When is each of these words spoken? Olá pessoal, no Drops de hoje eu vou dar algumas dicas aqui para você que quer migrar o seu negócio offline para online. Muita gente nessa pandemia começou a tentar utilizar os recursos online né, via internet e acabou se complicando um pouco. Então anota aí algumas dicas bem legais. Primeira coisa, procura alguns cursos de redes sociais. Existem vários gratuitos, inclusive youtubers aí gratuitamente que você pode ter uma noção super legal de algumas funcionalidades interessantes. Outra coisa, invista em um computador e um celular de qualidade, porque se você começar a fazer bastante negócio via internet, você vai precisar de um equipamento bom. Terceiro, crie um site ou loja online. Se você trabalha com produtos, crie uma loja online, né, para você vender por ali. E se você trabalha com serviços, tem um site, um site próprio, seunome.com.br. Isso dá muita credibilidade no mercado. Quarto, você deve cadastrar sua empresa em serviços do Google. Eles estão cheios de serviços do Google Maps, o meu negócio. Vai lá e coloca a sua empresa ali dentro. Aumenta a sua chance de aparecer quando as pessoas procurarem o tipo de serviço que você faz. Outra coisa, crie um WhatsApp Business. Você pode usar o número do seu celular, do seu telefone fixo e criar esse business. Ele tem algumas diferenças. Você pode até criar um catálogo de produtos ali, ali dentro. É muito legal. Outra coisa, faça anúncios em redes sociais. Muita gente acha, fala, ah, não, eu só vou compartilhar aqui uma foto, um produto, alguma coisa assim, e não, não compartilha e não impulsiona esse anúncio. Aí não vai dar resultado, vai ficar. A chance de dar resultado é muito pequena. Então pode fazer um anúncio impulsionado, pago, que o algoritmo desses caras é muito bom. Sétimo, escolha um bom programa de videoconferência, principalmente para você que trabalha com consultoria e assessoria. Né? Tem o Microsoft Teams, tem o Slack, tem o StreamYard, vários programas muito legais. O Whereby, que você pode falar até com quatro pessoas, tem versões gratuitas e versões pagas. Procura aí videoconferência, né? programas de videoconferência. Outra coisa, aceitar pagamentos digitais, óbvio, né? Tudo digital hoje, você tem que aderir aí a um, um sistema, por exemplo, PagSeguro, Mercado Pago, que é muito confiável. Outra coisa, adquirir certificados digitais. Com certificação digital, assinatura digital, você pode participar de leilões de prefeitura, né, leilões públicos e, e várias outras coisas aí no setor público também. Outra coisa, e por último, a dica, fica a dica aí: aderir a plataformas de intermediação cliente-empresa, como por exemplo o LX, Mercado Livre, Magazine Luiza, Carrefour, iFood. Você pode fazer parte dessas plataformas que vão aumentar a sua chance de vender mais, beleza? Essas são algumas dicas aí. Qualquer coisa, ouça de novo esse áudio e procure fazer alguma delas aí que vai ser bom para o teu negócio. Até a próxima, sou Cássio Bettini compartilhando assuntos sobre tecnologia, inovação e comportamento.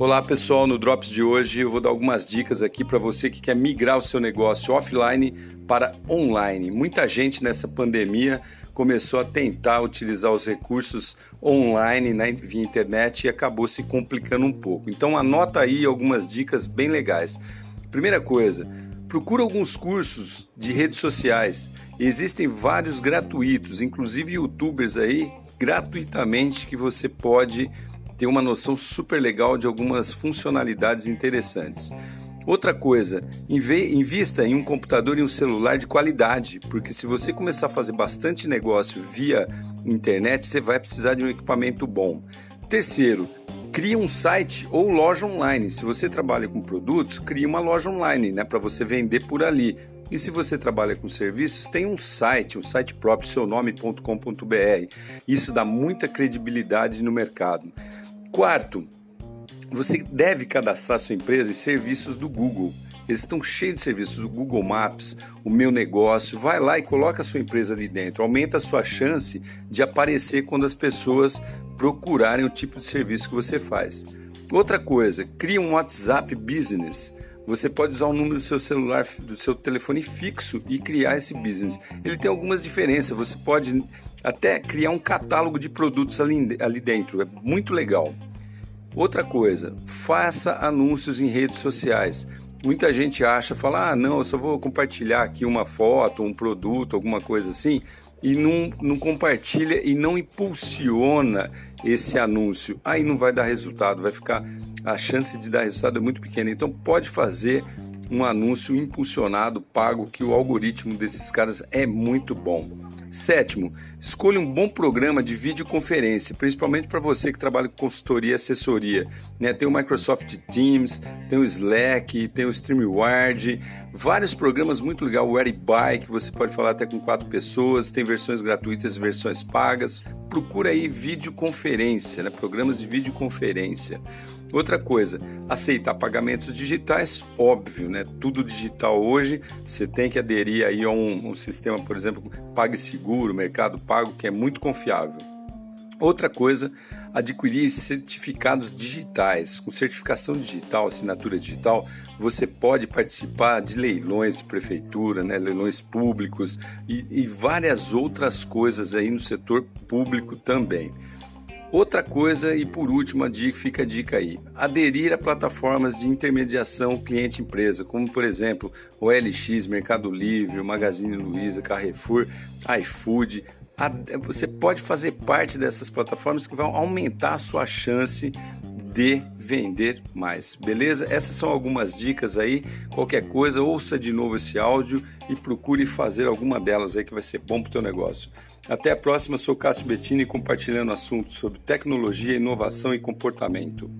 Olá 0.00 0.22
pessoal, 0.22 0.64
no 0.64 0.78
Drops 0.78 1.08
de 1.08 1.24
hoje 1.24 1.58
eu 1.58 1.72
vou 1.72 1.80
dar 1.80 1.88
algumas 1.88 2.24
dicas 2.24 2.62
aqui 2.62 2.84
para 2.84 3.00
você 3.00 3.28
que 3.28 3.40
quer 3.40 3.56
migrar 3.56 3.98
o 3.98 4.00
seu 4.02 4.20
negócio 4.20 4.72
offline 4.72 5.32
para 5.66 5.92
online. 6.08 6.70
Muita 6.70 7.08
gente 7.08 7.42
nessa 7.42 7.66
pandemia 7.66 8.40
começou 8.72 9.18
a 9.18 9.24
tentar 9.24 9.80
utilizar 9.80 10.30
os 10.30 10.46
recursos 10.46 11.16
online 11.42 12.14
né, 12.14 12.30
via 12.30 12.62
internet 12.62 13.24
e 13.24 13.28
acabou 13.28 13.66
se 13.66 13.82
complicando 13.82 14.46
um 14.46 14.52
pouco. 14.52 14.88
Então 14.88 15.18
anota 15.18 15.58
aí 15.58 15.84
algumas 15.84 16.28
dicas 16.28 16.68
bem 16.68 16.86
legais. 16.86 17.36
Primeira 17.90 18.20
coisa, 18.20 18.68
procura 19.08 19.42
alguns 19.42 19.76
cursos 19.76 20.48
de 20.56 20.70
redes 20.70 21.00
sociais. 21.00 21.68
Existem 21.98 22.46
vários 22.46 23.00
gratuitos, 23.00 23.82
inclusive 23.82 24.34
youtubers 24.34 24.96
aí 24.96 25.28
gratuitamente 25.58 26.68
que 26.68 26.76
você 26.76 27.08
pode 27.08 27.68
ter 28.18 28.26
uma 28.26 28.42
noção 28.42 28.76
super 28.76 29.22
legal 29.22 29.56
de 29.56 29.66
algumas 29.66 30.12
funcionalidades 30.12 31.06
interessantes. 31.06 31.90
Outra 32.44 32.74
coisa, 32.74 33.22
invista 33.48 34.44
em 34.44 34.54
um 34.54 34.64
computador 34.64 35.18
e 35.18 35.22
um 35.22 35.28
celular 35.28 35.78
de 35.78 35.86
qualidade, 35.86 36.58
porque 36.68 36.92
se 36.92 37.06
você 37.06 37.32
começar 37.32 37.66
a 37.66 37.70
fazer 37.70 37.92
bastante 37.92 38.48
negócio 38.48 39.02
via 39.02 39.46
internet, 39.84 40.46
você 40.46 40.60
vai 40.60 40.80
precisar 40.80 41.14
de 41.14 41.24
um 41.24 41.28
equipamento 41.28 41.86
bom. 41.86 42.22
Terceiro, 42.68 43.28
crie 43.70 43.94
um 43.94 44.08
site 44.08 44.66
ou 44.70 44.90
loja 44.90 45.26
online. 45.26 45.70
Se 45.70 45.84
você 45.84 46.08
trabalha 46.08 46.48
com 46.48 46.60
produtos, 46.60 47.18
crie 47.18 47.46
uma 47.46 47.60
loja 47.60 47.90
online, 47.90 48.32
né, 48.32 48.44
para 48.44 48.58
você 48.58 48.84
vender 48.84 49.26
por 49.26 49.44
ali. 49.44 49.76
E 50.10 50.18
se 50.18 50.30
você 50.30 50.56
trabalha 50.56 50.96
com 50.96 51.06
serviços, 51.06 51.66
tem 51.66 51.84
um 51.84 51.98
site, 51.98 52.58
um 52.58 52.62
site 52.62 52.94
próprio, 52.94 53.28
seunome.com.br. 53.28 54.94
Isso 55.26 55.52
dá 55.52 55.66
muita 55.66 56.08
credibilidade 56.08 57.02
no 57.02 57.12
mercado. 57.12 57.70
Quarto, 58.32 58.86
você 59.70 60.02
deve 60.02 60.44
cadastrar 60.44 60.98
sua 60.98 61.14
empresa 61.14 61.50
em 61.50 61.54
serviços 61.54 62.16
do 62.16 62.28
Google. 62.28 62.72
Eles 63.08 63.22
estão 63.22 63.42
cheios 63.42 63.76
de 63.76 63.80
serviços 63.80 64.16
do 64.16 64.28
Google 64.28 64.62
Maps, 64.62 65.16
o 65.42 65.50
meu 65.50 65.70
negócio. 65.70 66.38
Vai 66.38 66.60
lá 66.60 66.78
e 66.78 66.82
coloca 66.82 67.22
a 67.22 67.24
sua 67.24 67.40
empresa 67.40 67.74
ali 67.74 67.88
dentro. 67.88 68.22
Aumenta 68.22 68.58
a 68.58 68.60
sua 68.60 68.84
chance 68.84 69.42
de 69.70 69.82
aparecer 69.82 70.44
quando 70.44 70.66
as 70.66 70.74
pessoas 70.74 71.42
procurarem 71.76 72.44
o 72.44 72.50
tipo 72.50 72.78
de 72.78 72.84
serviço 72.84 73.30
que 73.30 73.34
você 73.34 73.58
faz. 73.58 74.04
Outra 74.52 74.78
coisa, 74.78 75.24
crie 75.24 75.58
um 75.58 75.72
WhatsApp 75.72 76.34
Business. 76.34 77.12
Você 77.46 77.70
pode 77.70 77.94
usar 77.94 78.06
o 78.06 78.12
número 78.12 78.34
do 78.34 78.40
seu 78.40 78.58
celular, 78.58 79.06
do 79.20 79.34
seu 79.34 79.54
telefone 79.54 80.02
fixo 80.02 80.62
e 80.68 80.78
criar 80.78 81.16
esse 81.16 81.32
business. 81.32 81.80
Ele 82.04 82.18
tem 82.18 82.28
algumas 82.28 82.62
diferenças. 82.62 83.16
Você 83.16 83.36
pode 83.38 83.82
até 84.22 84.58
criar 84.58 84.90
um 84.90 84.98
catálogo 84.98 85.58
de 85.58 85.68
produtos 85.68 86.20
ali, 86.20 86.56
ali 86.60 86.80
dentro. 86.80 87.22
É 87.22 87.26
muito 87.42 87.72
legal. 87.72 88.12
Outra 88.94 89.22
coisa, 89.22 89.76
faça 89.86 90.58
anúncios 90.60 91.20
em 91.20 91.26
redes 91.26 91.58
sociais. 91.58 92.26
Muita 92.64 92.92
gente 92.92 93.24
acha, 93.24 93.54
fala, 93.54 93.90
ah, 93.90 93.96
não, 93.96 94.18
eu 94.18 94.24
só 94.24 94.36
vou 94.36 94.58
compartilhar 94.58 95.22
aqui 95.22 95.44
uma 95.44 95.64
foto, 95.64 96.24
um 96.24 96.34
produto, 96.34 96.96
alguma 96.96 97.20
coisa 97.20 97.50
assim, 97.50 97.80
e 98.20 98.34
não, 98.34 98.70
não 98.82 98.98
compartilha 98.98 99.80
e 99.86 99.94
não 99.94 100.18
impulsiona 100.18 101.50
esse 101.84 102.18
anúncio. 102.18 102.80
Aí 102.84 103.04
não 103.04 103.16
vai 103.16 103.32
dar 103.32 103.44
resultado, 103.44 104.02
vai 104.02 104.10
ficar. 104.10 104.44
A 104.84 104.96
chance 104.96 105.36
de 105.38 105.48
dar 105.48 105.62
resultado 105.62 105.98
é 105.98 106.00
muito 106.00 106.20
pequena. 106.20 106.50
Então 106.50 106.70
pode 106.70 107.08
fazer 107.08 107.64
um 108.10 108.24
anúncio 108.24 108.74
impulsionado, 108.74 109.60
pago, 109.60 110.06
que 110.10 110.24
o 110.24 110.32
algoritmo 110.32 110.94
desses 110.94 111.30
caras 111.30 111.62
é 111.70 111.86
muito 111.86 112.34
bom. 112.34 112.87
Sétimo, 113.10 113.70
escolha 114.00 114.38
um 114.38 114.52
bom 114.52 114.68
programa 114.68 115.22
de 115.22 115.34
videoconferência, 115.34 116.34
principalmente 116.34 116.88
para 116.88 117.00
você 117.00 117.32
que 117.32 117.38
trabalha 117.38 117.68
com 117.68 117.76
consultoria 117.76 118.32
e 118.32 118.34
assessoria. 118.34 119.06
Né? 119.40 119.52
Tem 119.52 119.66
o 119.66 119.70
Microsoft 119.70 120.36
Teams, 120.52 121.00
tem 121.28 121.38
o 121.38 121.44
Slack, 121.44 122.28
tem 122.28 122.44
o 122.44 122.50
StreamYard, 122.50 123.60
vários 123.92 124.34
programas 124.34 124.80
muito 124.80 125.04
legais. 125.04 125.26
O 125.26 125.32
Whereby, 125.32 126.00
que 126.02 126.10
você 126.10 126.30
pode 126.30 126.54
falar 126.54 126.70
até 126.70 126.84
com 126.84 127.00
quatro 127.00 127.28
pessoas, 127.28 127.90
tem 127.90 128.04
versões 128.04 128.42
gratuitas 128.42 128.96
e 128.96 129.00
versões 129.00 129.42
pagas. 129.42 130.02
Procura 130.28 130.70
aí 130.70 130.86
videoconferência, 130.86 132.22
né? 132.22 132.30
programas 132.30 132.78
de 132.78 132.86
videoconferência. 132.86 134.00
Outra 134.52 134.78
coisa, 134.78 135.18
aceitar 135.48 135.94
pagamentos 135.94 136.54
digitais, 136.54 137.24
óbvio, 137.36 137.90
né? 137.90 138.04
Tudo 138.18 138.42
digital 138.42 139.02
hoje, 139.02 139.42
você 139.66 139.86
tem 139.86 140.08
que 140.08 140.18
aderir 140.18 140.66
aí 140.66 140.84
a 140.84 140.90
um, 140.90 141.30
um 141.30 141.34
sistema, 141.34 141.78
por 141.78 141.96
exemplo, 141.96 142.30
PagSeguro, 142.54 143.34
Mercado 143.34 143.78
Pago, 143.78 144.12
que 144.12 144.26
é 144.26 144.30
muito 144.30 144.58
confiável. 144.58 145.18
Outra 146.00 146.30
coisa, 146.30 146.72
adquirir 147.12 147.70
certificados 147.70 148.76
digitais. 148.76 149.58
Com 149.58 149.70
certificação 149.70 150.36
digital, 150.36 150.86
assinatura 150.86 151.38
digital, 151.38 151.88
você 152.18 152.46
pode 152.46 152.86
participar 152.86 153.60
de 153.60 153.74
leilões 153.74 154.38
de 154.38 154.44
prefeitura, 154.44 155.22
né, 155.22 155.38
leilões 155.38 155.80
públicos 155.80 156.58
e, 156.88 157.04
e 157.10 157.26
várias 157.26 157.92
outras 157.92 158.44
coisas 158.44 158.94
aí 158.94 159.10
no 159.10 159.20
setor 159.20 159.62
público 159.86 160.36
também. 160.36 160.92
Outra 161.70 162.02
coisa, 162.02 162.56
e 162.56 162.64
por 162.64 162.90
último, 162.90 163.24
a 163.24 163.28
dica, 163.28 163.58
fica 163.58 163.82
a 163.82 163.84
dica 163.86 164.16
aí: 164.16 164.38
aderir 164.54 165.12
a 165.12 165.18
plataformas 165.18 165.98
de 165.98 166.06
intermediação 166.06 166.98
cliente-empresa, 166.98 167.84
como 167.84 168.10
por 168.10 168.24
exemplo 168.24 168.72
o 168.98 169.10
LX, 169.10 169.66
Mercado 169.66 170.10
Livre, 170.10 170.62
Magazine 170.62 171.16
Luiza, 171.16 171.60
Carrefour, 171.60 172.26
iFood. 172.80 173.44
Você 174.26 174.46
pode 174.46 174.80
fazer 174.80 175.12
parte 175.12 175.58
dessas 175.58 175.90
plataformas 175.90 176.46
que 176.46 176.56
vão 176.56 176.74
aumentar 176.74 177.34
a 177.34 177.38
sua 177.38 177.66
chance 177.66 178.32
de 178.92 179.22
vender 179.48 180.02
mais, 180.14 180.54
beleza? 180.54 181.06
Essas 181.08 181.34
são 181.34 181.48
algumas 181.48 181.96
dicas 181.96 182.36
aí. 182.36 182.62
Qualquer 182.94 183.22
coisa, 183.22 183.62
ouça 183.62 183.98
de 183.98 184.12
novo 184.12 184.36
esse 184.36 184.58
áudio 184.58 185.02
e 185.26 185.34
procure 185.34 185.86
fazer 185.86 186.26
alguma 186.26 186.60
delas 186.60 186.98
aí 186.98 187.02
que 187.02 187.14
vai 187.14 187.22
ser 187.22 187.38
bom 187.38 187.62
para 187.62 187.70
o 187.70 187.72
teu 187.72 187.80
negócio. 187.80 188.28
Até 188.68 188.90
a 188.90 188.96
próxima, 188.96 189.38
sou 189.38 189.56
Cássio 189.56 189.86
Bettini 189.86 190.26
compartilhando 190.26 190.92
assuntos 190.92 191.36
sobre 191.36 191.58
tecnologia, 191.60 192.36
inovação 192.36 192.92
e 192.92 192.98
comportamento. 192.98 193.90